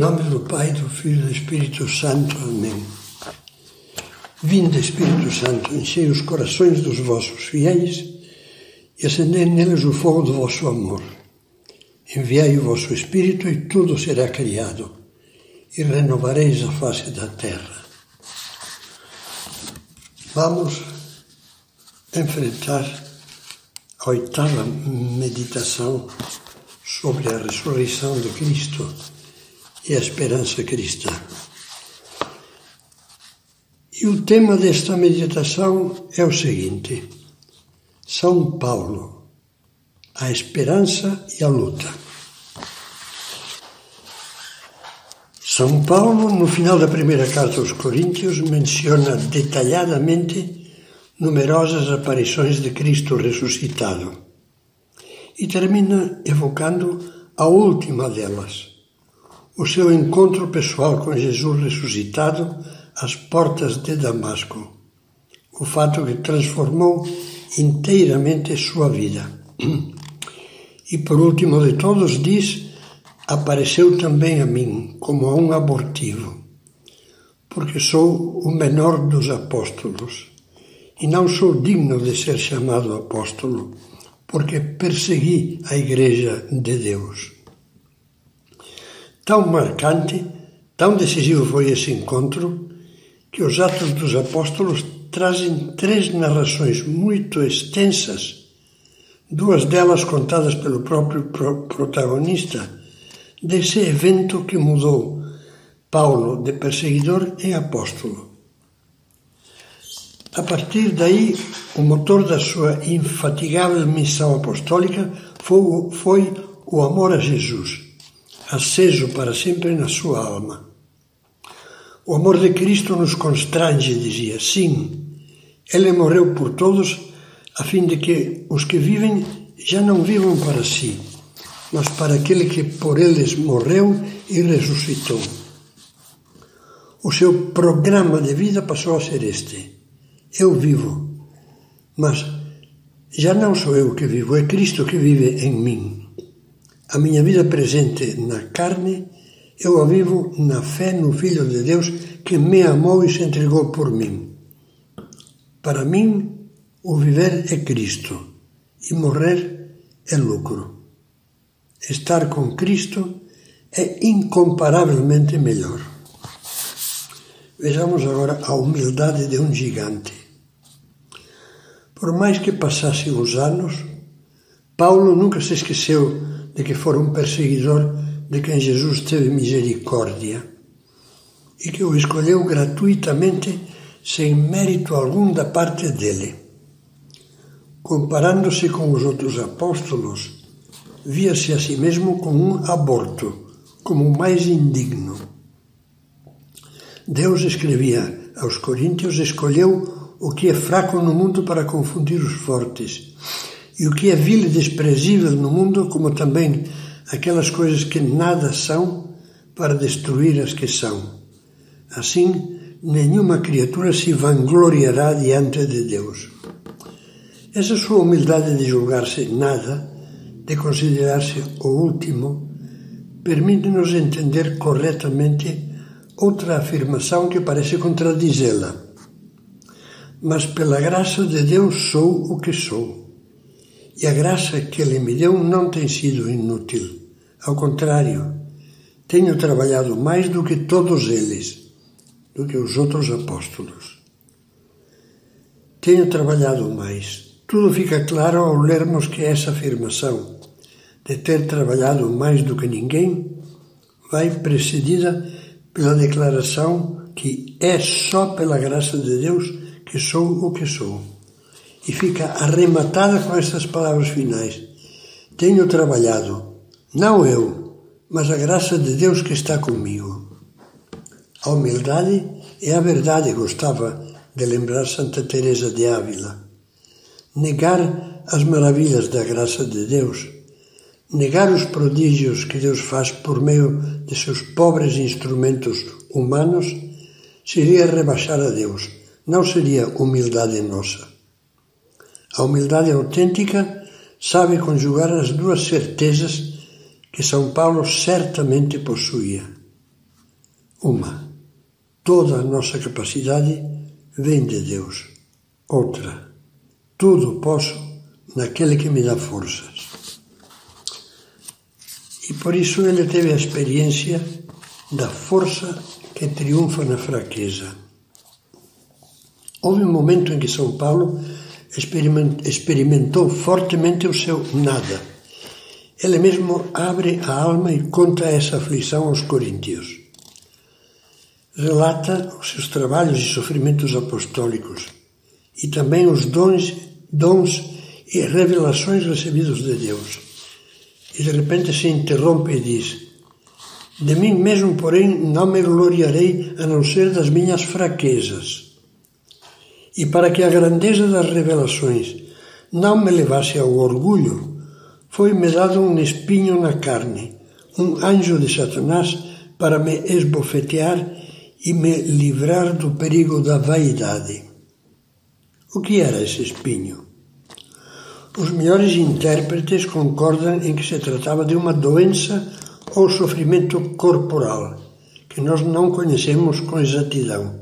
nome 0.00 0.22
do 0.30 0.40
Pai, 0.40 0.72
do 0.72 0.88
Filho 0.88 1.20
e 1.20 1.26
do 1.26 1.30
Espírito 1.30 1.86
Santo. 1.86 2.34
Amém. 2.38 2.86
Vinde, 4.42 4.80
Espírito 4.80 5.30
Santo, 5.30 5.74
enchei 5.74 6.06
os 6.06 6.22
corações 6.22 6.80
dos 6.80 6.98
vossos 7.00 7.44
fiéis 7.44 8.02
e 8.98 9.06
acendei 9.06 9.44
neles 9.44 9.84
o 9.84 9.92
fogo 9.92 10.22
do 10.22 10.32
vosso 10.32 10.66
amor. 10.68 11.02
Enviai 12.16 12.56
o 12.56 12.62
vosso 12.62 12.94
Espírito 12.94 13.46
e 13.46 13.66
tudo 13.66 13.98
será 13.98 14.28
criado, 14.28 14.90
e 15.76 15.82
renovareis 15.82 16.64
a 16.64 16.72
face 16.72 17.10
da 17.10 17.26
terra. 17.26 17.84
Vamos 20.34 20.80
enfrentar 22.16 22.86
a 23.98 24.08
oitava 24.08 24.64
meditação 24.64 26.08
sobre 26.82 27.28
a 27.28 27.36
ressurreição 27.36 28.18
de 28.18 28.30
Cristo 28.30 28.88
e 29.88 29.94
a 29.94 29.98
esperança 29.98 30.62
cristã. 30.64 31.10
E 33.92 34.06
o 34.06 34.22
tema 34.22 34.56
desta 34.56 34.96
meditação 34.96 36.08
é 36.16 36.24
o 36.24 36.32
seguinte: 36.32 37.08
São 38.06 38.58
Paulo, 38.58 39.30
a 40.14 40.30
esperança 40.30 41.26
e 41.38 41.44
a 41.44 41.48
luta. 41.48 41.92
São 45.42 45.82
Paulo, 45.84 46.32
no 46.32 46.46
final 46.46 46.78
da 46.78 46.88
primeira 46.88 47.26
carta 47.26 47.60
aos 47.60 47.72
Coríntios, 47.72 48.40
menciona 48.40 49.16
detalhadamente 49.16 50.72
numerosas 51.18 51.90
aparições 51.90 52.62
de 52.62 52.70
Cristo 52.70 53.16
ressuscitado 53.16 54.24
e 55.38 55.46
termina 55.46 56.22
evocando 56.24 56.98
a 57.36 57.46
última 57.46 58.08
delas, 58.08 58.69
o 59.56 59.66
seu 59.66 59.92
encontro 59.92 60.48
pessoal 60.48 60.98
com 60.98 61.16
Jesus 61.16 61.62
ressuscitado 61.62 62.56
às 62.96 63.14
portas 63.14 63.82
de 63.82 63.96
Damasco, 63.96 64.76
o 65.60 65.64
fato 65.64 66.04
que 66.04 66.14
transformou 66.14 67.06
inteiramente 67.58 68.56
sua 68.56 68.88
vida. 68.88 69.40
E 70.92 70.98
por 70.98 71.20
último 71.20 71.64
de 71.64 71.74
todos, 71.74 72.20
diz: 72.22 72.70
apareceu 73.26 73.96
também 73.96 74.40
a 74.40 74.46
mim 74.46 74.96
como 74.98 75.26
a 75.26 75.34
um 75.34 75.52
abortivo, 75.52 76.44
porque 77.48 77.78
sou 77.78 78.40
o 78.40 78.50
menor 78.50 79.06
dos 79.08 79.30
apóstolos 79.30 80.32
e 81.00 81.06
não 81.06 81.28
sou 81.28 81.60
digno 81.60 82.00
de 82.00 82.16
ser 82.16 82.38
chamado 82.38 82.92
apóstolo, 82.94 83.72
porque 84.26 84.60
persegui 84.60 85.60
a 85.70 85.76
Igreja 85.76 86.46
de 86.50 86.76
Deus. 86.76 87.39
Tão 89.30 89.46
marcante, 89.46 90.26
tão 90.76 90.96
decisivo 90.96 91.46
foi 91.46 91.70
esse 91.70 91.92
encontro, 91.92 92.68
que 93.30 93.44
os 93.44 93.60
Atos 93.60 93.92
dos 93.92 94.12
Apóstolos 94.16 94.84
trazem 95.12 95.68
três 95.76 96.12
narrações 96.12 96.84
muito 96.84 97.40
extensas, 97.40 98.48
duas 99.30 99.64
delas 99.64 100.02
contadas 100.02 100.56
pelo 100.56 100.80
próprio 100.80 101.30
protagonista, 101.68 102.68
desse 103.40 103.78
evento 103.78 104.42
que 104.42 104.58
mudou 104.58 105.22
Paulo 105.88 106.42
de 106.42 106.54
perseguidor 106.54 107.34
em 107.38 107.54
apóstolo. 107.54 108.32
A 110.34 110.42
partir 110.42 110.88
daí, 110.88 111.36
o 111.76 111.82
motor 111.82 112.26
da 112.26 112.40
sua 112.40 112.84
infatigável 112.84 113.86
missão 113.86 114.34
apostólica 114.34 115.08
foi, 115.40 115.88
foi 115.92 116.34
o 116.66 116.82
amor 116.82 117.12
a 117.12 117.18
Jesus 117.18 117.79
aceso 118.50 119.08
para 119.08 119.32
sempre 119.34 119.74
na 119.74 119.88
sua 119.88 120.18
alma. 120.26 120.68
O 122.04 122.14
amor 122.16 122.38
de 122.38 122.50
Cristo 122.50 122.96
nos 122.96 123.14
constrange, 123.14 123.94
dizia. 123.94 124.40
Sim, 124.40 124.74
Ele 125.72 125.92
morreu 125.92 126.34
por 126.34 126.50
todos, 126.54 126.98
a 127.56 127.62
fim 127.62 127.86
de 127.86 127.98
que 127.98 128.46
os 128.48 128.64
que 128.64 128.78
vivem 128.78 129.24
já 129.56 129.80
não 129.80 130.02
vivam 130.02 130.36
para 130.38 130.64
si, 130.64 130.98
mas 131.72 131.88
para 131.90 132.14
aquele 132.14 132.46
que 132.46 132.64
por 132.64 132.98
eles 132.98 133.36
morreu 133.36 133.94
e 134.28 134.40
ressuscitou. 134.40 135.20
O 137.02 137.12
seu 137.12 137.50
programa 137.52 138.20
de 138.20 138.34
vida 138.34 138.62
passou 138.62 138.96
a 138.96 139.00
ser 139.00 139.22
este: 139.22 139.78
Eu 140.38 140.54
vivo, 140.54 141.28
mas 141.96 142.24
já 143.10 143.34
não 143.34 143.54
sou 143.54 143.76
eu 143.76 143.94
que 143.94 144.06
vivo, 144.06 144.36
é 144.36 144.44
Cristo 144.44 144.84
que 144.84 144.96
vive 144.96 145.46
em 145.46 145.52
mim. 145.52 145.99
A 146.92 146.98
minha 146.98 147.22
vida 147.22 147.44
presente 147.44 148.20
na 148.20 148.48
carne, 148.50 149.06
eu 149.60 149.80
a 149.80 149.84
vivo 149.84 150.34
na 150.38 150.60
fé 150.60 150.92
no 150.92 151.12
Filho 151.12 151.48
de 151.48 151.62
Deus 151.62 151.88
que 152.24 152.36
me 152.36 152.62
amou 152.62 153.04
e 153.04 153.12
se 153.12 153.22
entregou 153.22 153.70
por 153.70 153.92
mim. 153.92 154.34
Para 155.62 155.84
mim, 155.84 156.48
o 156.82 156.96
viver 156.96 157.44
é 157.52 157.58
Cristo 157.58 158.18
e 158.90 158.94
morrer 158.94 159.78
é 160.08 160.16
lucro. 160.16 160.82
Estar 161.88 162.28
com 162.28 162.56
Cristo 162.56 163.20
é 163.70 164.04
incomparavelmente 164.04 165.38
melhor. 165.38 165.80
Vejamos 167.56 168.02
agora 168.02 168.40
a 168.42 168.54
humildade 168.54 169.28
de 169.28 169.38
um 169.38 169.54
gigante. 169.54 170.12
Por 171.94 172.18
mais 172.18 172.38
que 172.38 172.50
passassem 172.50 173.12
os 173.12 173.36
anos, 173.36 173.84
Paulo 174.76 175.14
nunca 175.14 175.40
se 175.40 175.54
esqueceu 175.54 176.39
de 176.54 176.62
que 176.62 176.74
fora 176.74 176.98
um 176.98 177.12
perseguidor 177.12 177.94
de 178.28 178.40
quem 178.40 178.60
Jesus 178.60 179.00
teve 179.00 179.30
misericórdia 179.30 180.44
e 181.64 181.70
que 181.70 181.84
o 181.84 181.96
escolheu 181.96 182.44
gratuitamente 182.44 183.60
sem 184.02 184.34
mérito 184.34 184.94
algum 184.94 185.32
da 185.32 185.44
parte 185.44 185.88
dele. 185.90 186.34
Comparando-se 187.82 188.68
com 188.68 188.92
os 188.92 189.02
outros 189.02 189.38
apóstolos, 189.38 190.44
via-se 191.04 191.52
a 191.52 191.58
si 191.58 191.76
mesmo 191.76 192.18
como 192.18 192.38
um 192.42 192.64
aborto, 192.70 193.50
como 193.82 194.06
o 194.06 194.16
mais 194.16 194.46
indigno. 194.46 195.18
Deus 197.06 197.42
escrevia 197.42 198.32
aos 198.36 198.56
Coríntios: 198.58 199.18
escolheu 199.18 200.16
o 200.20 200.32
que 200.32 200.48
é 200.48 200.54
fraco 200.54 201.00
no 201.02 201.14
mundo 201.14 201.42
para 201.42 201.64
confundir 201.64 202.20
os 202.20 202.34
fortes 202.34 203.16
e 203.80 203.88
o 203.88 203.92
que 203.92 204.10
é 204.10 204.14
vil 204.14 204.40
e 204.44 204.50
desprezível 204.50 205.30
no 205.30 205.50
mundo, 205.50 205.88
como 205.88 206.10
também 206.10 206.64
aquelas 207.10 207.48
coisas 207.48 207.82
que 207.82 207.98
nada 207.98 208.52
são, 208.52 209.14
para 209.54 209.72
destruir 209.72 210.38
as 210.42 210.52
que 210.52 210.68
são. 210.68 211.00
Assim, 211.96 212.58
nenhuma 212.82 213.38
criatura 213.38 213.90
se 213.94 214.12
vangloriará 214.12 215.14
diante 215.14 215.64
de 215.66 215.84
Deus. 215.84 216.28
Essa 217.54 217.74
sua 217.74 218.02
humildade 218.02 218.54
de 218.58 218.66
julgar-se 218.66 219.24
nada, 219.30 219.90
de 220.44 220.56
considerar-se 220.56 221.42
o 221.60 221.68
último, 221.68 222.50
permite-nos 223.24 223.94
entender 223.94 224.58
corretamente 224.58 225.70
outra 226.18 226.58
afirmação 226.58 227.30
que 227.30 227.40
parece 227.40 227.78
contradizê-la. 227.78 228.74
Mas 230.20 230.44
pela 230.44 230.78
graça 230.82 231.24
de 231.24 231.44
Deus 231.44 231.90
sou 231.90 232.30
o 232.30 232.38
que 232.38 232.52
sou. 232.52 232.99
E 234.00 234.06
a 234.06 234.14
graça 234.14 234.62
que 234.62 234.80
Ele 234.80 234.98
me 234.98 235.14
deu 235.14 235.44
não 235.44 235.68
tem 235.68 235.86
sido 235.86 236.30
inútil. 236.30 237.10
Ao 237.42 237.54
contrário, 237.54 238.34
tenho 239.06 239.36
trabalhado 239.36 239.94
mais 239.94 240.30
do 240.30 240.42
que 240.42 240.56
todos 240.56 241.06
eles, 241.08 241.70
do 242.34 242.46
que 242.46 242.56
os 242.56 242.78
outros 242.78 243.10
apóstolos. 243.10 244.00
Tenho 245.82 246.08
trabalhado 246.08 246.70
mais. 246.70 247.42
Tudo 247.46 247.74
fica 247.74 248.06
claro 248.06 248.38
ao 248.38 248.62
lermos 248.62 249.06
que 249.06 249.22
essa 249.22 249.50
afirmação 249.50 250.40
de 251.04 251.18
ter 251.18 251.46
trabalhado 251.46 252.08
mais 252.08 252.42
do 252.42 252.56
que 252.56 252.66
ninguém 252.66 253.36
vai 254.10 254.30
precedida 254.30 255.30
pela 255.74 255.94
declaração 255.94 257.12
que 257.14 257.58
é 257.60 257.78
só 257.78 258.34
pela 258.34 258.58
graça 258.58 258.96
de 258.96 259.18
Deus 259.18 259.52
que 259.84 259.98
sou 259.98 260.46
o 260.46 260.52
que 260.52 260.64
sou 260.64 261.19
e 261.86 261.92
fica 261.92 262.26
arrematada 262.26 263.20
com 263.20 263.36
estas 263.36 263.66
palavras 263.66 264.08
finais. 264.08 264.60
Tenho 265.36 265.66
trabalhado, 265.66 266.56
não 266.94 267.24
eu, 267.24 267.76
mas 268.08 268.30
a 268.30 268.36
graça 268.36 268.78
de 268.78 268.94
Deus 268.94 269.22
que 269.22 269.32
está 269.32 269.58
comigo. 269.58 270.28
A 271.42 271.50
humildade 271.50 272.24
é 272.60 272.74
a 272.74 272.80
verdade, 272.80 273.32
gostava 273.32 274.04
de 274.34 274.44
lembrar 274.44 274.86
Santa 274.86 275.22
Teresa 275.22 275.70
de 275.70 275.86
Ávila. 275.86 276.38
Negar 277.34 278.22
as 278.26 278.44
maravilhas 278.44 279.08
da 279.08 279.24
graça 279.24 279.64
de 279.64 279.86
Deus, 279.86 280.28
negar 281.12 281.50
os 281.50 281.64
prodígios 281.64 282.44
que 282.44 282.58
Deus 282.58 282.80
faz 282.80 283.10
por 283.10 283.40
meio 283.40 283.80
de 284.04 284.14
seus 284.14 284.42
pobres 284.42 284.96
instrumentos 284.96 285.86
humanos, 286.12 286.66
seria 287.44 287.86
rebaixar 287.86 288.40
a 288.40 288.50
Deus, 288.50 288.88
não 289.26 289.44
seria 289.44 289.88
humildade 289.88 290.60
nossa. 290.60 291.08
A 292.36 292.44
humildade 292.44 292.92
autêntica 292.92 293.86
sabe 294.20 294.58
conjugar 294.58 295.10
as 295.12 295.32
duas 295.32 295.64
certezas 295.64 296.54
que 297.12 297.22
São 297.22 297.50
Paulo 297.52 297.84
certamente 297.84 298.78
possuía. 298.78 299.44
Uma, 300.82 301.28
toda 302.04 302.36
a 302.36 302.44
nossa 302.44 302.78
capacidade 302.78 303.62
vem 304.16 304.46
de 304.46 304.60
Deus. 304.60 305.08
Outra, 305.68 306.32
tudo 306.96 307.40
posso 307.40 307.74
naquele 308.36 308.76
que 308.76 308.88
me 308.88 309.02
dá 309.02 309.16
forças. 309.16 309.88
E 312.28 312.34
por 312.34 312.54
isso 312.54 312.82
ele 312.82 313.06
teve 313.06 313.32
a 313.32 313.36
experiência 313.36 314.20
da 314.92 315.08
força 315.08 315.82
que 316.14 316.28
triunfa 316.28 316.84
na 316.84 316.96
fraqueza. 316.96 317.74
Houve 319.60 319.84
um 319.84 319.92
momento 319.92 320.32
em 320.32 320.38
que 320.38 320.48
São 320.48 320.76
Paulo 320.76 321.20
experimentou 321.76 323.28
fortemente 323.28 324.06
o 324.06 324.14
seu 324.14 324.44
nada. 324.54 325.00
Ele 326.02 326.18
mesmo 326.18 326.70
abre 326.74 327.20
a 327.22 327.32
alma 327.42 327.72
e 327.72 327.82
conta 327.84 328.24
essa 328.24 328.56
aflição 328.56 329.04
aos 329.04 329.22
coríntios. 329.22 330.00
Relata 331.54 332.34
os 332.40 332.50
seus 332.50 332.68
trabalhos 332.68 333.20
e 333.20 333.24
sofrimentos 333.24 333.94
apostólicos 333.94 334.86
e 335.62 335.68
também 335.68 336.06
os 336.06 336.26
dons, 336.26 336.74
dons 337.12 337.62
e 338.12 338.20
revelações 338.20 339.04
recebidos 339.04 339.62
de 339.62 339.74
Deus. 339.74 340.18
E 341.18 341.22
de 341.22 341.30
repente 341.30 341.72
se 341.72 341.88
interrompe 341.88 342.52
e 342.52 342.60
diz: 342.60 342.96
De 344.00 344.14
mim 344.14 344.34
mesmo, 344.34 344.74
porém, 344.74 345.08
não 345.08 345.46
me 345.46 345.60
gloriarei 345.60 346.54
a 346.58 346.66
não 346.66 346.82
ser 346.82 347.10
das 347.10 347.28
minhas 347.28 347.62
fraquezas 347.62 348.69
e 349.96 350.06
para 350.06 350.30
que 350.30 350.42
a 350.42 350.48
grandeza 350.48 351.06
das 351.08 351.30
revelações 351.30 352.16
não 352.72 352.96
me 353.02 353.10
levasse 353.10 353.58
ao 353.58 353.72
orgulho, 353.74 354.62
foi-me 355.08 355.50
dado 355.50 355.80
um 355.80 355.98
espinho 355.98 356.60
na 356.60 356.74
carne, 356.74 357.36
um 357.78 357.96
anjo 358.04 358.38
de 358.38 358.52
Satanás 358.54 359.18
para 359.58 359.78
me 359.78 359.94
esbofetear 360.06 360.98
e 361.64 361.72
me 361.72 361.96
livrar 362.02 362.74
do 362.74 362.92
perigo 362.92 363.40
da 363.40 363.58
vaidade. 363.58 364.44
O 365.74 365.80
que 365.80 366.00
era 366.00 366.22
esse 366.22 366.42
espinho? 366.42 367.06
Os 368.38 368.50
melhores 368.50 368.92
intérpretes 368.94 369.84
concordam 369.84 370.62
em 370.62 370.74
que 370.74 370.86
se 370.86 370.98
tratava 371.00 371.44
de 371.44 371.56
uma 371.56 371.72
doença 371.72 372.52
ou 372.94 373.10
sofrimento 373.10 373.80
corporal, 373.96 374.76
que 375.28 375.40
nós 375.40 375.60
não 375.60 375.90
conhecemos 375.90 376.60
com 376.60 376.78
exatidão 376.78 377.59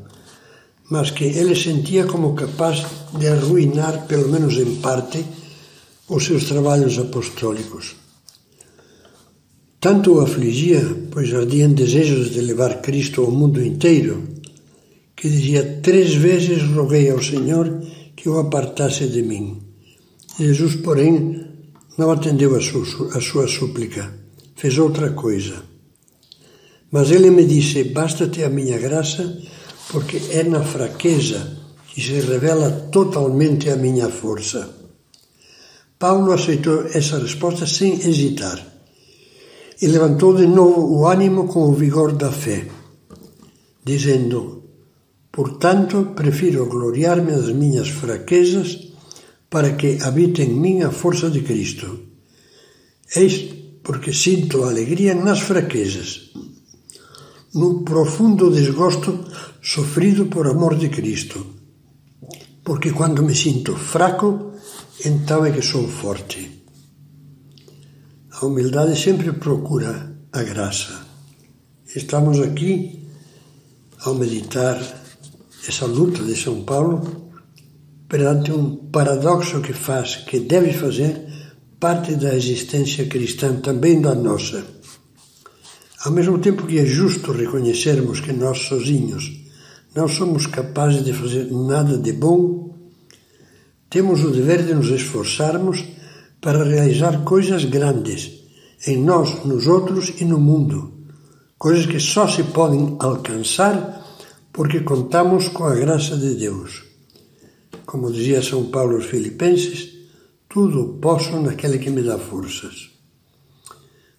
mas 0.90 1.11
que 1.11 1.25
ele 1.25 1.55
sentia 1.55 2.05
como 2.05 2.35
capaz 2.35 2.85
de 3.19 3.26
arruinar, 3.29 4.06
pelo 4.06 4.29
menos 4.29 4.55
em 4.55 4.76
parte, 4.76 5.25
os 6.08 6.25
seus 6.25 6.44
trabalhos 6.44 6.99
apostólicos. 6.99 7.96
Tanto 9.81 10.14
o 10.14 10.20
afligia, 10.20 10.82
pois 11.11 11.32
ardiam 11.32 11.73
desejos 11.73 12.31
de 12.31 12.40
levar 12.40 12.81
Cristo 12.81 13.23
ao 13.23 13.31
mundo 13.31 13.62
inteiro, 13.62 14.26
que 15.14 15.29
dizia: 15.29 15.81
Três 15.82 16.14
vezes 16.14 16.62
roguei 16.62 17.11
ao 17.11 17.23
Senhor 17.23 17.82
que 18.17 18.29
o 18.29 18.38
apartasse 18.38 19.06
de 19.06 19.23
mim. 19.23 19.58
Jesus, 20.38 20.76
porém, 20.76 21.44
não 21.96 22.11
atendeu 22.11 22.56
a 22.56 22.61
sua, 22.61 22.85
a 23.17 23.20
sua 23.20 23.46
súplica, 23.46 24.14
fez 24.56 24.79
outra 24.79 25.11
coisa. 25.11 25.62
Mas 26.90 27.11
ele 27.11 27.31
me 27.31 27.44
disse: 27.44 27.85
Basta-te 27.85 28.43
a 28.43 28.49
minha 28.49 28.79
graça 28.79 29.38
porque 29.90 30.20
é 30.31 30.43
na 30.43 30.62
fraqueza 30.62 31.58
que 31.88 32.00
se 32.00 32.20
revela 32.20 32.70
totalmente 32.93 33.70
a 33.70 33.76
minha 33.76 34.08
força. 34.08 34.69
Paulo 35.99 36.32
aceitou 36.32 36.87
essa 36.87 37.19
resposta 37.19 37.67
sem 37.67 37.94
hesitar 37.94 38.64
e 39.81 39.87
levantou 39.87 40.37
de 40.37 40.46
novo 40.46 40.81
o 40.94 41.06
ânimo 41.06 41.49
com 41.49 41.69
o 41.69 41.73
vigor 41.73 42.12
da 42.12 42.31
fé, 42.31 42.67
dizendo: 43.85 44.62
Portanto, 45.32 46.12
prefiro 46.14 46.67
gloriar-me 46.67 47.32
das 47.32 47.50
minhas 47.52 47.88
fraquezas 47.88 48.93
para 49.50 49.73
que 49.73 49.99
habite 50.02 50.43
em 50.43 50.55
mim 50.55 50.82
a 50.82 50.90
força 50.90 51.31
de 51.31 51.43
Cristo. 51.43 51.99
Eis 53.17 53.55
porque 53.82 54.12
sinto 54.12 54.64
alegria 54.64 55.14
nas 55.14 55.40
fraquezas, 55.40 56.31
no 57.55 57.82
profundo 57.82 58.50
desgosto 58.50 59.25
sofrido 59.62 60.26
por 60.26 60.46
amor 60.46 60.76
de 60.76 60.88
Cristo. 60.88 61.55
Porque 62.64 62.90
quando 62.93 63.22
me 63.22 63.34
sinto 63.34 63.76
fraco, 63.76 64.52
então 65.05 65.44
é 65.44 65.50
que 65.50 65.62
sou 65.62 65.88
forte. 65.88 66.64
A 68.32 68.46
humildade 68.46 68.99
sempre 68.99 69.32
procura 69.32 70.16
a 70.32 70.43
graça. 70.43 71.06
Estamos 71.94 72.38
aqui 72.40 73.08
ao 74.00 74.14
meditar 74.14 74.81
essa 75.66 75.87
luta 75.87 76.22
de 76.22 76.37
São 76.37 76.62
Paulo 76.62 77.31
perante 78.08 78.52
um 78.52 78.76
paradoxo 78.90 79.61
que 79.61 79.72
faz, 79.72 80.16
que 80.16 80.40
deve 80.40 80.72
fazer 80.72 81.26
parte 81.81 82.14
da 82.16 82.34
existência 82.34 83.06
cristã, 83.06 83.56
também 83.61 84.00
da 84.00 84.14
nossa. 84.14 84.64
Ao 86.04 86.12
mesmo 86.12 86.38
tempo 86.38 86.66
que 86.66 86.78
é 86.78 86.87
justo 86.87 87.32
reconhecermos 87.32 88.20
que 88.20 88.32
nós 88.32 88.58
sozinhos 88.61 89.48
não 89.94 90.06
somos 90.06 90.46
capazes 90.46 91.05
de 91.05 91.12
fazer 91.12 91.50
nada 91.50 91.99
de 91.99 92.12
bom, 92.12 92.75
temos 93.90 94.23
o 94.23 94.31
dever 94.31 94.64
de 94.64 94.75
nos 94.75 94.88
esforçarmos 94.90 95.85
para 96.40 96.62
realizar 96.62 97.25
coisas 97.25 97.64
grandes 97.64 98.44
em 98.87 99.02
nós, 99.02 99.44
nos 99.44 99.67
outros 99.67 100.12
e 100.20 100.25
no 100.25 100.38
mundo, 100.38 100.93
coisas 101.58 101.87
que 101.87 101.99
só 101.99 102.29
se 102.29 102.44
podem 102.44 102.96
alcançar 103.00 104.06
porque 104.52 104.81
contamos 104.81 105.49
com 105.49 105.64
a 105.64 105.75
graça 105.75 106.17
de 106.17 106.35
Deus. 106.35 106.85
Como 107.87 108.12
dizia 108.12 108.43
São 108.43 108.67
Paulo 108.67 108.96
aos 108.96 109.06
Filipenses, 109.06 109.94
tudo 110.49 110.99
posso 111.00 111.40
naquele 111.40 111.79
que 111.79 111.90
me 111.90 112.02
dá 112.02 112.19
forças. 112.19 112.90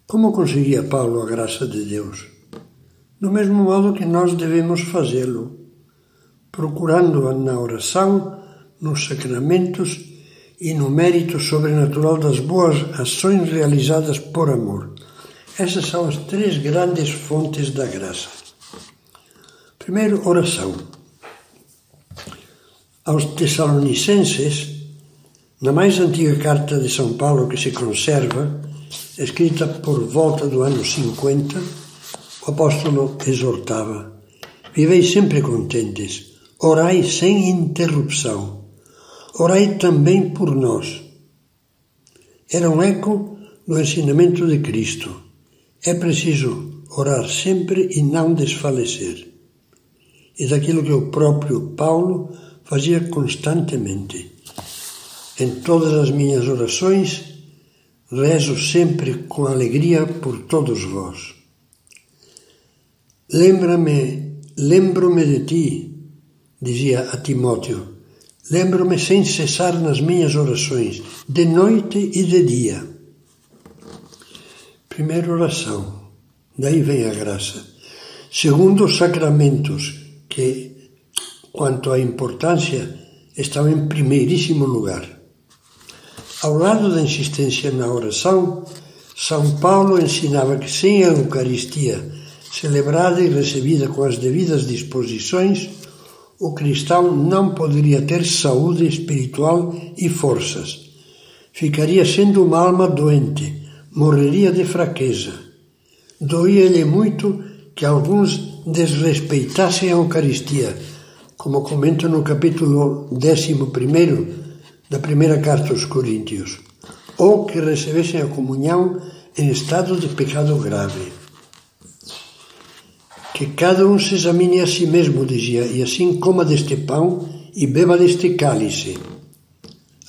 Como 0.08 0.32
conseguia 0.32 0.82
Paulo 0.84 1.22
a 1.22 1.26
graça 1.26 1.68
de 1.68 1.86
Deus? 1.86 2.28
Do 3.22 3.32
mesmo 3.32 3.64
modo 3.64 3.94
que 3.94 4.06
nós 4.06 4.34
devemos 4.34 4.82
fazê-lo 4.82 5.59
procurando-a 6.52 7.34
na 7.34 7.60
oração, 7.60 8.40
nos 8.82 9.06
sacramentos 9.06 10.00
e 10.60 10.74
no 10.74 10.90
mérito 10.90 11.40
sobrenatural 11.40 12.18
das 12.18 12.40
boas 12.40 12.78
ações 13.00 13.50
realizadas 13.50 14.20
por 14.20 14.50
amor. 14.50 14.94
Essas 15.58 15.86
são 15.86 16.08
as 16.08 16.18
três 16.18 16.58
grandes 16.58 17.10
fontes 17.10 17.72
da 17.72 17.86
graça. 17.86 18.30
Primeiro, 19.78 20.28
oração. 20.28 20.74
Aos 23.06 23.26
Tessalonicenses, 23.26 24.70
na 25.62 25.72
mais 25.72 26.00
antiga 26.00 26.36
carta 26.38 26.80
de 26.80 26.90
São 26.90 27.14
Paulo 27.14 27.48
que 27.48 27.58
se 27.58 27.72
conserva, 27.72 28.62
escrita 29.18 29.68
por 29.68 30.04
volta 30.06 30.48
do 30.48 30.62
ano 30.62 30.86
50, 30.86 31.60
o 32.48 32.52
apóstolo 32.52 33.18
exortava: 33.26 34.14
Vivei 34.74 35.04
sempre 35.04 35.42
contentes 35.42 36.29
Orai 36.62 37.04
sem 37.04 37.50
interrupção. 37.50 38.66
Orai 39.36 39.78
também 39.78 40.32
por 40.32 40.54
nós. 40.54 41.02
Era 42.52 42.70
um 42.70 42.84
eco 42.84 43.38
do 43.66 43.80
ensinamento 43.80 44.46
de 44.46 44.60
Cristo. 44.60 45.10
É 45.82 45.94
preciso 45.94 46.84
orar 46.90 47.30
sempre 47.30 47.88
e 47.96 48.04
não 48.04 48.34
desfalecer. 48.34 49.26
E 50.38 50.48
daquilo 50.48 50.84
que 50.84 50.92
o 50.92 51.10
próprio 51.10 51.76
Paulo 51.78 52.36
fazia 52.66 53.08
constantemente. 53.08 54.30
Em 55.40 55.62
todas 55.62 55.94
as 55.94 56.12
minhas 56.12 56.46
orações, 56.46 57.24
rezo 58.12 58.60
sempre 58.60 59.24
com 59.30 59.46
alegria 59.46 60.06
por 60.06 60.42
todos 60.44 60.84
vós. 60.84 61.36
Lembra-me, 63.32 64.42
lembro-me 64.58 65.24
de 65.24 65.46
ti, 65.46 65.89
dizia 66.62 67.10
a 67.12 67.18
Timóteo, 67.18 67.96
lembro-me 68.52 69.00
sem 69.00 69.24
cessar 69.24 69.80
nas 69.80 70.02
minhas 70.02 70.36
orações, 70.36 71.02
de 71.28 71.46
noite 71.46 71.98
e 72.14 72.24
de 72.24 72.44
dia. 72.44 72.84
Primeira 74.90 75.32
oração, 75.32 76.10
daí 76.58 76.82
vem 76.82 77.06
a 77.06 77.14
graça. 77.14 77.66
Segundo, 78.32 78.86
os 78.86 78.98
sacramentos, 78.98 79.96
que, 80.28 80.92
quanto 81.52 81.92
à 81.92 82.00
importância, 82.00 83.00
estão 83.38 83.70
em 83.70 83.88
primeiríssimo 83.88 84.66
lugar. 84.66 85.08
Ao 86.42 86.54
lado 86.58 86.94
da 86.94 87.02
insistência 87.02 87.72
na 87.72 87.88
oração, 87.88 88.66
São 89.16 89.58
Paulo 89.58 90.00
ensinava 90.00 90.58
que 90.58 90.70
sem 90.70 91.04
a 91.04 91.08
Eucaristia, 91.08 92.12
celebrada 92.52 93.22
e 93.22 93.30
recebida 93.30 93.88
com 93.88 94.04
as 94.04 94.18
devidas 94.18 94.68
disposições, 94.68 95.70
o 96.40 96.54
cristão 96.54 97.14
não 97.14 97.54
poderia 97.54 98.02
ter 98.02 98.26
saúde 98.26 98.88
espiritual 98.88 99.76
e 99.98 100.08
forças. 100.08 100.90
Ficaria 101.52 102.06
sendo 102.06 102.46
uma 102.46 102.60
alma 102.60 102.88
doente, 102.88 103.62
morreria 103.92 104.50
de 104.52 104.64
fraqueza. 104.64 105.34
Doía-lhe 106.22 106.86
muito 106.86 107.44
que 107.76 107.86
alguns 107.86 108.38
desrespeitassem 108.66 109.90
a 109.90 109.94
Eucaristia, 109.94 110.78
como 111.38 111.62
comenta 111.62 112.08
no 112.08 112.24
capítulo 112.24 113.10
11 113.12 113.58
da 114.90 115.00
primeira 115.00 115.40
carta 115.40 115.74
aos 115.74 115.84
Coríntios, 115.84 116.60
ou 117.18 117.46
que 117.46 117.60
recebessem 117.60 118.22
a 118.22 118.28
comunhão 118.28 119.02
em 119.38 119.50
estado 119.50 119.98
de 119.98 120.08
pecado 120.08 120.56
grave. 120.56 121.19
Que 123.40 123.46
cada 123.56 123.88
um 123.88 123.98
se 123.98 124.16
examine 124.16 124.60
a 124.60 124.68
si 124.68 124.86
mesmo, 124.86 125.26
dizia, 125.26 125.66
e 125.66 125.82
assim 125.82 126.20
coma 126.20 126.44
deste 126.44 126.76
pão 126.76 127.30
e 127.56 127.66
beba 127.68 127.98
deste 127.98 128.32
cálice. 128.32 128.98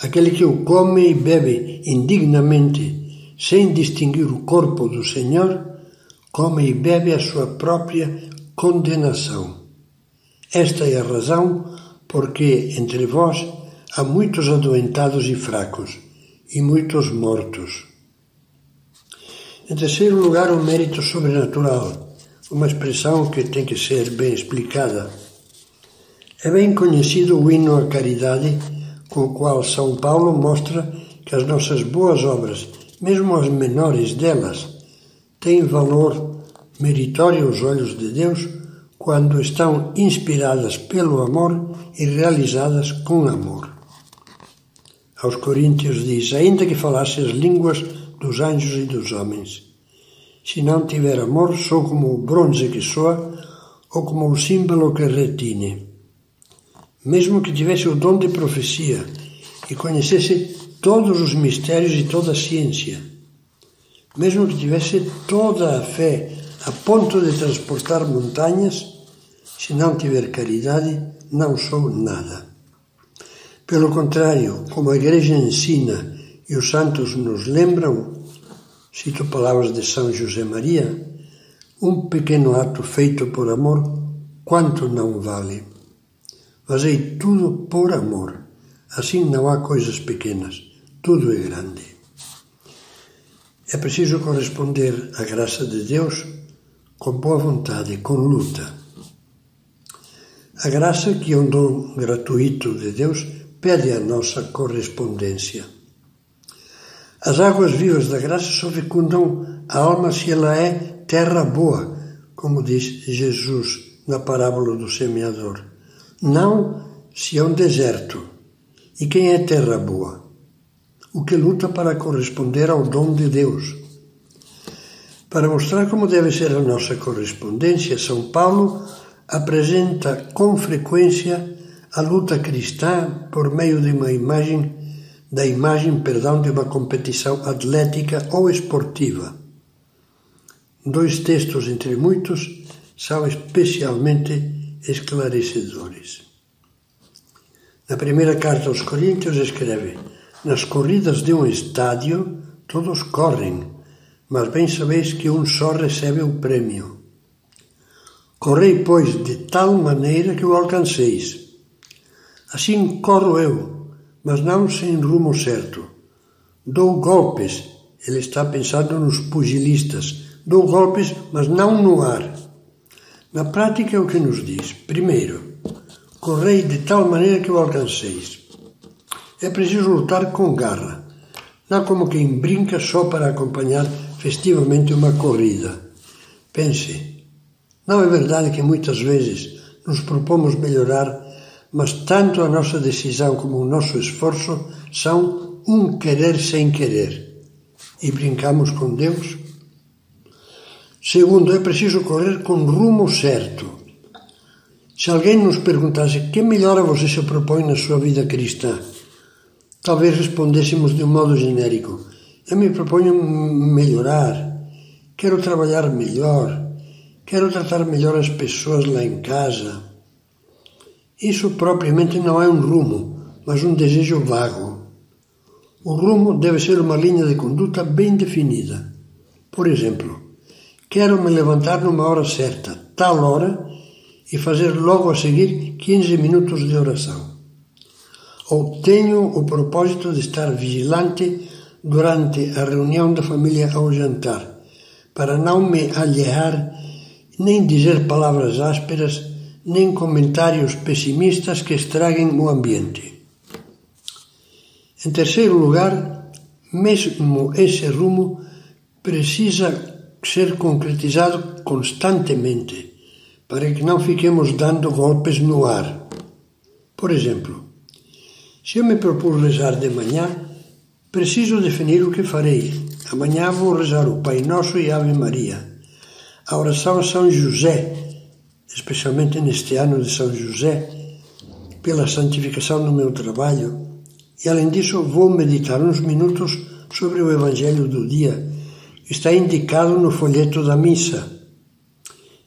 Aquele 0.00 0.32
que 0.32 0.44
o 0.44 0.64
come 0.64 1.10
e 1.10 1.14
bebe 1.14 1.80
indignamente, 1.86 3.36
sem 3.38 3.72
distinguir 3.72 4.26
o 4.26 4.40
corpo 4.40 4.88
do 4.88 5.04
Senhor, 5.04 5.64
come 6.32 6.70
e 6.70 6.74
bebe 6.74 7.12
a 7.12 7.20
sua 7.20 7.46
própria 7.46 8.28
condenação. 8.56 9.60
Esta 10.52 10.84
é 10.86 10.98
a 10.98 11.04
razão 11.04 11.72
porque 12.08 12.74
entre 12.76 13.06
vós 13.06 13.46
há 13.96 14.02
muitos 14.02 14.48
adoentados 14.48 15.26
e 15.26 15.36
fracos, 15.36 15.96
e 16.52 16.60
muitos 16.60 17.12
mortos. 17.12 17.84
Em 19.70 19.76
terceiro 19.76 20.20
lugar, 20.20 20.50
o 20.50 20.60
mérito 20.60 21.00
sobrenatural, 21.00 22.09
uma 22.50 22.66
expressão 22.66 23.30
que 23.30 23.44
tem 23.44 23.64
que 23.64 23.78
ser 23.78 24.10
bem 24.10 24.34
explicada. 24.34 25.08
É 26.42 26.50
bem 26.50 26.74
conhecido 26.74 27.40
o 27.40 27.50
hino 27.50 27.76
à 27.76 27.86
caridade, 27.86 28.58
com 29.08 29.20
o 29.20 29.34
qual 29.34 29.62
São 29.62 29.94
Paulo 29.96 30.32
mostra 30.32 30.92
que 31.24 31.36
as 31.36 31.46
nossas 31.46 31.84
boas 31.84 32.24
obras, 32.24 32.66
mesmo 33.00 33.36
as 33.36 33.48
menores 33.48 34.14
delas, 34.14 34.66
têm 35.38 35.64
valor 35.64 36.40
meritório 36.80 37.46
aos 37.46 37.62
olhos 37.62 37.96
de 37.96 38.08
Deus 38.08 38.48
quando 38.98 39.40
estão 39.40 39.92
inspiradas 39.96 40.76
pelo 40.76 41.22
amor 41.22 41.76
e 41.96 42.04
realizadas 42.04 42.90
com 42.90 43.28
amor. 43.28 43.70
Aos 45.22 45.36
Coríntios 45.36 46.04
diz: 46.04 46.32
Ainda 46.32 46.66
que 46.66 46.74
falasse 46.74 47.20
as 47.20 47.30
línguas 47.30 47.84
dos 48.20 48.40
anjos 48.40 48.76
e 48.76 48.86
dos 48.86 49.12
homens. 49.12 49.69
Se 50.44 50.62
não 50.62 50.86
tiver 50.86 51.18
amor, 51.20 51.56
sou 51.56 51.84
como 51.84 52.14
o 52.14 52.18
bronze 52.18 52.68
que 52.68 52.80
soa 52.80 53.38
ou 53.92 54.04
como 54.04 54.30
o 54.30 54.36
símbolo 54.36 54.94
que 54.94 55.04
retine. 55.04 55.88
Mesmo 57.04 57.40
que 57.40 57.52
tivesse 57.52 57.88
o 57.88 57.94
dom 57.94 58.18
de 58.18 58.28
profecia 58.28 59.04
e 59.70 59.74
conhecesse 59.74 60.56
todos 60.80 61.20
os 61.20 61.34
mistérios 61.34 61.92
e 61.92 62.04
toda 62.04 62.32
a 62.32 62.34
ciência, 62.34 63.00
mesmo 64.16 64.46
que 64.46 64.56
tivesse 64.56 65.10
toda 65.28 65.78
a 65.78 65.82
fé 65.82 66.32
a 66.66 66.72
ponto 66.72 67.20
de 67.20 67.38
transportar 67.38 68.06
montanhas, 68.06 68.86
se 69.58 69.72
não 69.72 69.96
tiver 69.96 70.30
caridade, 70.30 71.00
não 71.30 71.56
sou 71.56 71.90
nada. 71.90 72.46
Pelo 73.66 73.90
contrário, 73.90 74.64
como 74.70 74.90
a 74.90 74.96
Igreja 74.96 75.34
ensina 75.34 76.18
e 76.48 76.56
os 76.56 76.70
santos 76.70 77.14
nos 77.14 77.46
lembram, 77.46 78.19
cito 78.92 79.24
palavras 79.26 79.72
de 79.72 79.84
São 79.84 80.12
José 80.12 80.44
Maria, 80.44 81.08
um 81.80 82.08
pequeno 82.08 82.56
ato 82.56 82.82
feito 82.82 83.28
por 83.28 83.48
amor, 83.48 83.82
quanto 84.44 84.88
não 84.88 85.20
vale? 85.20 85.64
Fazei 86.66 87.16
tudo 87.16 87.66
por 87.70 87.92
amor, 87.92 88.40
assim 88.90 89.24
não 89.24 89.48
há 89.48 89.58
coisas 89.58 89.98
pequenas, 89.98 90.62
tudo 91.02 91.32
é 91.32 91.36
grande. 91.36 91.96
É 93.72 93.76
preciso 93.76 94.18
corresponder 94.20 95.12
à 95.14 95.24
graça 95.24 95.64
de 95.64 95.84
Deus 95.84 96.26
com 96.98 97.12
boa 97.12 97.38
vontade, 97.38 97.98
com 97.98 98.14
luta. 98.14 98.74
A 100.62 100.68
graça, 100.68 101.14
que 101.14 101.32
é 101.32 101.36
um 101.38 101.48
dom 101.48 101.94
gratuito 101.94 102.74
de 102.74 102.90
Deus, 102.90 103.24
pede 103.60 103.92
a 103.92 104.00
nossa 104.00 104.42
correspondência. 104.42 105.64
As 107.22 107.38
águas 107.38 107.72
vivas 107.72 108.08
da 108.08 108.18
graça 108.18 108.50
só 108.50 108.70
fecundam 108.70 109.64
a 109.68 109.78
alma 109.78 110.10
se 110.10 110.32
ela 110.32 110.56
é 110.56 110.72
terra 111.06 111.44
boa, 111.44 111.94
como 112.34 112.62
diz 112.62 112.82
Jesus 112.82 114.00
na 114.08 114.18
parábola 114.18 114.74
do 114.74 114.88
semeador. 114.88 115.62
Não 116.22 116.82
se 117.14 117.36
é 117.36 117.44
um 117.44 117.52
deserto. 117.52 118.24
E 118.98 119.06
quem 119.06 119.32
é 119.32 119.38
terra 119.40 119.76
boa? 119.76 120.24
O 121.12 121.22
que 121.22 121.36
luta 121.36 121.68
para 121.68 121.94
corresponder 121.96 122.70
ao 122.70 122.84
dom 122.84 123.14
de 123.14 123.28
Deus. 123.28 123.76
Para 125.28 125.48
mostrar 125.48 125.90
como 125.90 126.06
deve 126.06 126.32
ser 126.32 126.52
a 126.52 126.60
nossa 126.60 126.96
correspondência, 126.96 127.98
São 127.98 128.30
Paulo 128.30 128.82
apresenta 129.28 130.28
com 130.32 130.56
frequência 130.56 131.56
a 131.92 132.00
luta 132.00 132.38
cristã 132.38 133.28
por 133.30 133.54
meio 133.54 133.80
de 133.80 133.92
uma 133.92 134.10
imagem 134.10 134.79
da 135.30 135.46
imagem, 135.46 136.00
perdão, 136.00 136.42
de 136.42 136.50
uma 136.50 136.64
competição 136.64 137.42
atlética 137.44 138.28
ou 138.32 138.50
esportiva. 138.50 139.34
Dois 140.84 141.20
textos 141.20 141.68
entre 141.68 141.94
muitos 141.94 142.64
são 142.96 143.26
especialmente 143.26 144.78
esclarecedores. 144.88 146.22
Na 147.88 147.96
primeira 147.96 148.36
carta 148.36 148.68
aos 148.68 148.82
Coríntios 148.82 149.36
escreve: 149.36 149.98
Nas 150.44 150.64
corridas 150.64 151.22
de 151.22 151.32
um 151.32 151.46
estádio 151.46 152.42
todos 152.66 153.02
correm, 153.02 153.70
mas 154.28 154.48
bem 154.48 154.66
sabeis 154.66 155.12
que 155.12 155.28
um 155.28 155.44
só 155.44 155.72
recebe 155.72 156.22
o 156.22 156.34
prêmio. 156.34 157.00
Correi, 158.38 158.82
pois, 158.82 159.22
de 159.22 159.36
tal 159.48 159.74
maneira 159.74 160.34
que 160.34 160.46
o 160.46 160.54
alcanceis. 160.54 161.50
Assim 162.52 163.00
corro 163.00 163.38
eu, 163.38 163.79
mas 164.24 164.40
não 164.40 164.68
sem 164.68 164.96
rumo 165.00 165.34
certo. 165.34 165.86
Dou 166.66 167.00
golpes, 167.00 167.64
ele 168.06 168.18
está 168.18 168.44
pensando 168.44 168.98
nos 168.98 169.18
pugilistas. 169.18 170.24
Dou 170.46 170.66
golpes, 170.66 171.14
mas 171.32 171.48
não 171.48 171.82
no 171.82 172.02
ar. 172.02 172.34
Na 173.32 173.44
prática 173.44 173.96
é 173.96 174.00
o 174.00 174.06
que 174.06 174.18
nos 174.18 174.44
diz. 174.44 174.72
Primeiro, 174.72 175.54
correi 176.18 176.62
de 176.62 176.78
tal 176.78 177.08
maneira 177.08 177.40
que 177.40 177.50
o 177.50 177.58
alcanceis. 177.58 178.40
É 179.40 179.48
preciso 179.50 179.88
lutar 179.88 180.32
com 180.32 180.54
garra, 180.54 181.06
não 181.68 181.84
como 181.84 182.08
quem 182.08 182.40
brinca 182.40 182.78
só 182.78 183.04
para 183.04 183.28
acompanhar 183.28 183.86
festivamente 184.18 184.92
uma 184.92 185.12
corrida. 185.12 185.80
Pense, 186.52 187.24
não 187.86 188.02
é 188.02 188.06
verdade 188.06 188.50
que 188.50 188.62
muitas 188.62 189.00
vezes 189.00 189.60
nos 189.86 190.00
propomos 190.00 190.54
melhorar 190.56 191.19
mas 191.72 191.92
tanto 192.04 192.42
a 192.42 192.48
nossa 192.48 192.78
decisão 192.80 193.36
como 193.36 193.58
o 193.58 193.64
nosso 193.64 193.98
esforço 193.98 194.66
são 194.92 195.62
um 195.66 195.98
querer 195.98 196.38
sem 196.40 196.70
querer. 196.70 197.44
E 198.02 198.10
brincamos 198.10 198.70
com 198.70 198.94
Deus? 198.94 199.36
Segundo, 201.02 201.54
é 201.54 201.60
preciso 201.60 202.02
correr 202.02 202.42
com 202.42 202.64
rumo 202.64 203.08
certo. 203.08 203.78
Se 204.96 205.10
alguém 205.10 205.36
nos 205.36 205.58
perguntasse 205.58 206.28
que 206.32 206.42
melhora 206.42 206.82
você 206.82 207.08
se 207.08 207.22
propõe 207.22 207.64
na 207.64 207.76
sua 207.76 207.98
vida 207.98 208.26
cristã, 208.26 208.78
talvez 209.82 210.16
respondêssemos 210.16 210.94
de 210.94 211.04
um 211.04 211.06
modo 211.06 211.36
genérico: 211.36 212.04
Eu 212.50 212.56
me 212.56 212.68
proponho 212.70 213.14
melhorar, 213.14 214.60
quero 215.16 215.40
trabalhar 215.40 215.88
melhor, 215.88 216.66
quero 217.24 217.50
tratar 217.50 217.86
melhor 217.86 218.18
as 218.18 218.28
pessoas 218.28 218.84
lá 218.84 219.02
em 219.02 219.22
casa 219.22 219.89
isso 221.20 221.50
propriamente 221.50 222.18
não 222.18 222.40
é 222.40 222.48
um 222.48 222.60
rumo, 222.60 223.20
mas 223.46 223.62
um 223.62 223.74
desejo 223.74 224.20
vago. 224.20 224.86
O 225.84 225.94
rumo 225.94 226.38
deve 226.38 226.58
ser 226.58 226.80
uma 226.80 226.96
linha 226.96 227.26
de 227.26 227.34
conduta 227.34 227.84
bem 227.84 228.16
definida. 228.16 228.92
Por 229.50 229.66
exemplo, 229.66 230.20
quero 230.88 231.22
me 231.22 231.30
levantar 231.30 231.82
numa 231.82 232.06
hora 232.06 232.24
certa, 232.24 232.74
tal 232.96 233.22
hora, 233.24 233.66
e 234.32 234.38
fazer 234.38 234.70
logo 234.70 235.10
a 235.10 235.14
seguir 235.14 235.76
15 235.78 236.16
minutos 236.16 236.66
de 236.68 236.76
oração. 236.76 237.38
Ou 238.50 238.80
tenho 238.80 239.26
o 239.26 239.44
propósito 239.44 240.12
de 240.12 240.20
estar 240.20 240.50
vigilante 240.52 241.48
durante 241.82 242.50
a 242.58 242.64
reunião 242.64 243.12
da 243.12 243.22
família 243.22 243.70
ao 243.72 243.92
jantar, 243.92 244.60
para 245.14 245.36
não 245.36 245.68
me 245.68 245.90
alhear 245.96 246.72
nem 247.38 247.66
dizer 247.66 248.06
palavras 248.06 248.60
ásperas 248.60 249.29
nem 249.64 249.92
comentários 249.92 250.74
pessimistas 250.74 251.62
que 251.62 251.74
estraguem 251.74 252.28
o 252.28 252.48
ambiente. 252.48 253.22
Em 255.04 255.10
terceiro 255.10 255.56
lugar, 255.56 256.30
mesmo 256.72 257.52
esse 257.54 257.86
rumo 257.86 258.40
precisa 259.02 259.68
ser 260.22 260.56
concretizado 260.56 261.62
constantemente, 261.62 262.94
para 263.48 263.72
que 263.72 263.82
não 263.82 263.98
fiquemos 263.98 264.52
dando 264.52 264.90
golpes 264.90 265.38
no 265.40 265.64
ar. 265.64 266.06
Por 266.96 267.10
exemplo, 267.10 267.64
se 268.62 268.78
eu 268.78 268.84
me 268.84 268.96
propus 268.96 269.40
rezar 269.42 269.76
de 269.76 269.88
manhã, 269.88 270.28
preciso 271.10 271.60
definir 271.60 272.02
o 272.02 272.12
que 272.12 272.22
farei. 272.22 272.88
Amanhã 273.10 273.50
vou 273.50 273.74
rezar 273.74 274.06
o 274.08 274.20
Pai 274.20 274.42
Nosso 274.42 274.78
e 274.78 274.92
Ave 274.92 275.12
Maria. 275.14 275.68
a 276.46 276.56
oração 276.56 276.98
a 276.98 277.02
São 277.02 277.30
José, 277.30 278.09
especialmente 278.74 279.40
neste 279.40 279.76
ano 279.76 280.02
de 280.02 280.10
São 280.10 280.34
José, 280.34 280.88
pela 281.82 282.06
santificação 282.06 282.84
do 282.84 282.92
meu 282.92 283.10
trabalho. 283.12 283.88
E 284.44 284.48
além 284.48 284.68
disso, 284.68 285.02
vou 285.02 285.30
meditar 285.30 285.80
uns 285.80 286.00
minutos 286.00 286.58
sobre 286.92 287.22
o 287.22 287.30
Evangelho 287.30 287.88
do 287.88 288.06
dia, 288.06 288.50
que 289.04 289.12
está 289.12 289.32
indicado 289.32 289.98
no 289.98 290.10
folheto 290.10 290.62
da 290.64 290.76
missa. 290.76 291.30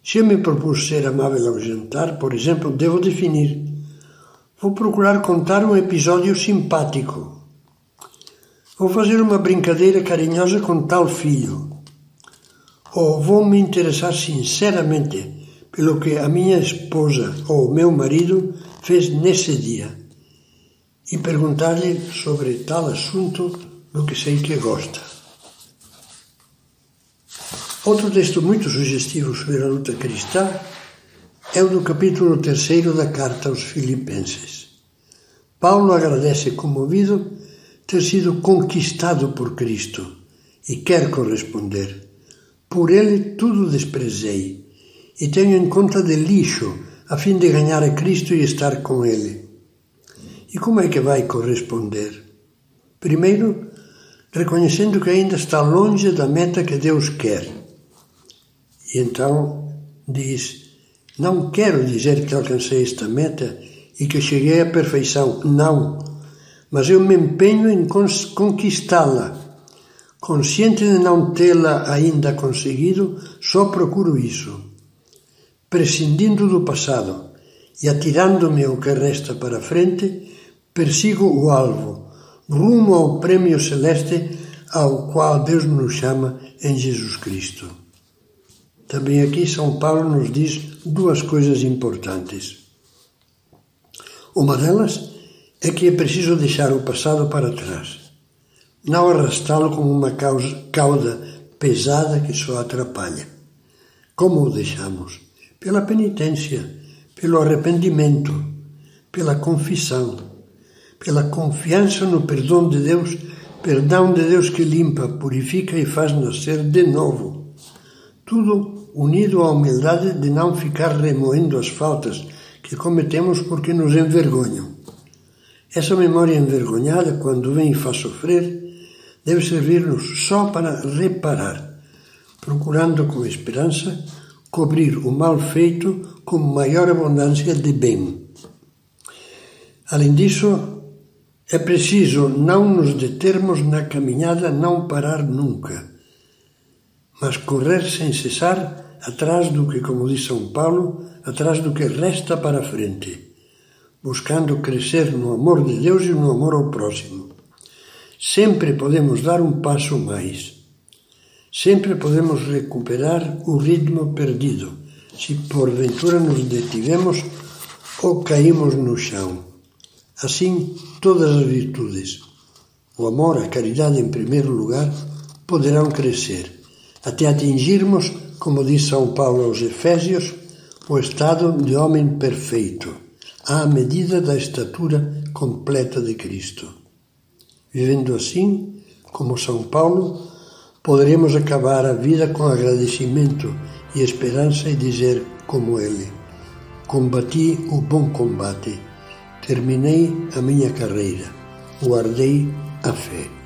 Se 0.03 0.17
eu 0.17 0.25
me 0.25 0.37
propus 0.37 0.87
ser 0.87 1.05
amável 1.05 1.47
ao 1.47 1.59
jantar, 1.59 2.17
por 2.17 2.33
exemplo, 2.33 2.71
devo 2.71 2.99
definir. 2.99 3.61
Vou 4.59 4.71
procurar 4.71 5.21
contar 5.21 5.63
um 5.63 5.75
episódio 5.75 6.35
simpático. 6.35 7.41
Vou 8.77 8.89
fazer 8.89 9.21
uma 9.21 9.37
brincadeira 9.37 10.01
carinhosa 10.01 10.59
com 10.59 10.83
tal 10.83 11.07
filho 11.07 11.73
ou 12.95 13.19
vou 13.19 13.43
me 13.43 13.59
interessar 13.59 14.13
sinceramente 14.13 15.32
pelo 15.73 15.99
que 15.99 16.17
a 16.17 16.29
minha 16.29 16.59
esposa 16.59 17.35
ou 17.49 17.69
o 17.69 17.73
meu 17.73 17.91
marido 17.91 18.53
fez 18.83 19.09
nesse 19.09 19.57
dia 19.57 19.89
e 21.11 21.17
perguntar-lhe 21.17 21.99
sobre 22.11 22.59
tal 22.59 22.85
assunto 22.85 23.59
do 23.91 24.05
que 24.05 24.15
sei 24.15 24.39
que 24.39 24.55
gosta. 24.57 25.01
Outro 27.85 28.09
texto 28.11 28.41
muito 28.41 28.69
sugestivo 28.69 29.35
sobre 29.35 29.63
a 29.63 29.67
luta 29.67 29.93
cristã 29.93 30.47
é 31.55 31.61
o 31.61 31.69
do 31.69 31.81
capítulo 31.81 32.37
3 32.37 32.95
da 32.95 33.07
carta 33.07 33.49
aos 33.49 33.63
Filipenses. 33.63 34.79
Paulo 35.59 35.91
agradece 35.91 36.51
comovido 36.51 37.33
ter 37.87 38.01
sido 38.01 38.41
conquistado 38.41 39.29
por 39.29 39.55
Cristo 39.55 40.17
e 40.69 40.77
quer 40.77 41.09
corresponder. 41.09 42.09
Por 42.69 42.89
ele 42.89 43.35
tudo 43.35 43.69
desprezei, 43.69 44.62
e 45.19 45.27
tenho 45.27 45.57
em 45.57 45.69
conta 45.69 46.01
de 46.01 46.15
lixo, 46.15 46.77
a 47.09 47.17
fim 47.17 47.37
de 47.37 47.49
ganhar 47.49 47.83
a 47.83 47.91
Cristo 47.91 48.33
e 48.33 48.43
estar 48.43 48.81
com 48.81 49.05
ele. 49.05 49.49
E 50.53 50.57
como 50.57 50.79
é 50.79 50.87
que 50.87 50.99
vai 50.99 51.23
corresponder? 51.23 52.23
Primeiro, 52.99 53.69
reconhecendo 54.31 54.99
que 54.99 55.09
ainda 55.09 55.35
está 55.35 55.61
longe 55.61 56.11
da 56.11 56.27
meta 56.27 56.63
que 56.63 56.77
Deus 56.77 57.09
quer. 57.09 57.45
E 58.93 58.99
então 58.99 59.69
diz: 60.07 60.69
Não 61.17 61.51
quero 61.51 61.85
dizer 61.85 62.25
que 62.25 62.33
alcancei 62.33 62.83
esta 62.83 63.07
meta 63.07 63.57
e 63.99 64.07
que 64.07 64.21
cheguei 64.21 64.61
à 64.61 64.65
perfeição. 64.65 65.41
Não. 65.43 65.99
Mas 66.71 66.89
eu 66.89 66.99
me 66.99 67.15
empenho 67.15 67.69
em 67.69 67.85
conquistá-la 67.85 69.43
Consciente 70.23 70.85
de 70.85 70.99
não 70.99 71.31
tê-la 71.33 71.91
ainda 71.91 72.31
conseguido, 72.31 73.19
só 73.41 73.65
procuro 73.65 74.17
isso. 74.17 74.72
Prescindindo 75.73 76.47
do 76.47 76.61
passado 76.61 77.13
e 77.81 77.89
atirando-me 77.89 78.63
o 78.67 78.79
que 78.83 78.93
resta 78.93 79.33
para 79.33 79.59
frente, 79.59 80.05
persigo 80.71 81.25
o 81.25 81.49
alvo, 81.49 82.11
rumo 82.47 82.93
ao 82.93 83.19
prêmio 83.19 83.59
celeste 83.59 84.15
ao 84.71 85.11
qual 85.11 85.43
Deus 85.43 85.65
nos 85.65 85.93
chama 85.95 86.39
em 86.61 86.77
Jesus 86.77 87.17
Cristo. 87.17 87.65
Também 88.87 89.21
aqui 89.23 89.47
São 89.47 89.79
Paulo 89.79 90.03
nos 90.07 90.31
diz 90.31 90.51
duas 90.85 91.23
coisas 91.23 91.63
importantes. 91.63 92.43
Uma 94.35 94.55
delas 94.57 94.93
é 95.59 95.71
que 95.71 95.87
é 95.87 95.91
preciso 95.91 96.35
deixar 96.35 96.71
o 96.71 96.83
passado 96.83 97.27
para 97.29 97.51
trás 97.51 98.03
não 98.85 99.09
arrastá-lo 99.09 99.73
como 99.73 99.89
uma 99.89 100.11
cauda 100.11 101.17
pesada 101.57 102.19
que 102.19 102.33
só 102.33 102.59
atrapalha. 102.59 103.25
Como 104.13 104.41
o 104.41 104.49
deixamos? 104.49 105.21
Pela 105.63 105.83
penitência, 105.83 106.61
pelo 107.15 107.39
arrependimento, 107.41 108.33
pela 109.09 109.35
confissão, 109.35 110.17
pela 110.99 111.23
confiança 111.29 112.05
no 112.05 112.23
perdão 112.23 112.67
de 112.67 112.79
Deus, 112.79 113.17
perdão 113.61 114.13
de 114.13 114.23
Deus 114.23 114.49
que 114.49 114.61
limpa, 114.61 115.07
purifica 115.07 115.77
e 115.77 115.85
faz 115.85 116.11
nascer 116.11 116.61
de 116.69 116.83
novo. 116.83 117.55
Tudo 118.25 118.89
unido 118.93 119.41
à 119.41 119.51
humildade 119.51 120.19
de 120.19 120.29
não 120.29 120.53
ficar 120.53 120.97
remoendo 120.97 121.57
as 121.57 121.69
faltas 121.69 122.27
que 122.61 122.75
cometemos 122.75 123.39
porque 123.39 123.71
nos 123.71 123.95
envergonham. 123.95 124.67
Essa 125.73 125.95
memória 125.95 126.35
envergonhada, 126.35 127.13
quando 127.21 127.53
vem 127.53 127.71
e 127.71 127.73
faz 127.73 127.95
sofrer, 127.95 128.61
deve 129.23 129.41
servir-nos 129.41 130.27
só 130.27 130.47
para 130.47 130.81
reparar, 130.81 131.79
procurando 132.41 133.05
com 133.05 133.25
esperança 133.25 134.03
cobrir 134.53 134.97
o 134.99 135.11
mal 135.11 135.39
feito 135.39 136.21
com 136.23 136.37
maior 136.37 136.87
abundância 136.87 137.55
de 137.55 137.73
bem. 137.73 138.29
Além 139.89 140.13
disso, 140.13 140.49
é 141.51 141.57
preciso 141.57 142.29
não 142.29 142.63
nos 142.63 142.93
determos 142.93 143.65
na 143.65 143.85
caminhada, 143.85 144.51
não 144.51 144.87
parar 144.87 145.23
nunca, 145.23 145.89
mas 147.19 147.35
correr 147.35 147.83
sem 147.89 148.13
cessar 148.13 148.99
atrás 149.01 149.49
do 149.49 149.67
que, 149.67 149.79
como 149.79 150.07
diz 150.07 150.23
São 150.23 150.51
Paulo, 150.51 151.03
atrás 151.25 151.57
do 151.59 151.73
que 151.73 151.85
resta 151.85 152.37
para 152.37 152.61
frente, 152.61 153.33
buscando 154.03 154.57
crescer 154.57 155.11
no 155.13 155.33
amor 155.33 155.63
de 155.65 155.79
Deus 155.79 156.03
e 156.03 156.13
no 156.13 156.29
amor 156.29 156.53
ao 156.53 156.69
próximo. 156.69 157.29
Sempre 158.19 158.73
podemos 158.73 159.23
dar 159.23 159.41
um 159.41 159.61
passo 159.61 159.97
mais. 159.97 160.62
Sempre 161.55 161.93
podemos 161.93 162.47
recuperar 162.47 163.37
o 163.45 163.57
ritmo 163.57 164.11
perdido, 164.15 164.71
se 165.15 165.35
porventura 165.35 166.19
nos 166.19 166.43
detivemos 166.45 167.23
ou 168.01 168.23
caímos 168.23 168.73
no 168.73 168.97
chão. 168.97 169.45
Assim, 170.23 170.75
todas 170.99 171.29
as 171.29 171.45
virtudes, 171.45 172.21
o 172.97 173.05
amor, 173.05 173.37
a 173.37 173.47
caridade 173.49 173.99
em 173.99 174.09
primeiro 174.09 174.49
lugar, 174.51 174.91
poderão 175.45 175.91
crescer, 175.91 176.63
até 177.05 177.27
atingirmos, 177.27 178.11
como 178.39 178.65
diz 178.65 178.87
São 178.87 179.13
Paulo 179.13 179.43
aos 179.43 179.61
Efésios, 179.61 180.33
o 180.89 180.97
estado 180.97 181.63
de 181.63 181.75
homem 181.75 182.17
perfeito, 182.17 182.95
à 183.45 183.67
medida 183.67 184.19
da 184.19 184.35
estatura 184.35 185.23
completa 185.35 186.01
de 186.01 186.15
Cristo. 186.15 186.67
Vivendo 187.71 188.15
assim, 188.15 188.81
como 189.11 189.37
São 189.37 189.61
Paulo, 189.61 190.32
poderemos 190.83 191.33
acabar 191.33 191.85
a 191.85 191.93
vida 191.93 192.27
com 192.27 192.43
agradecimento 192.43 193.55
e 193.95 194.01
esperança 194.01 194.69
e 194.69 194.75
dizer, 194.75 195.23
como 195.47 195.79
ele: 195.79 196.11
Combati 196.85 197.57
o 197.71 197.79
bom 197.79 198.09
combate, 198.09 198.77
terminei 199.47 200.13
a 200.35 200.41
minha 200.41 200.69
carreira, 200.71 201.25
guardei 201.81 202.53
a 202.83 202.91
fé. 202.91 203.42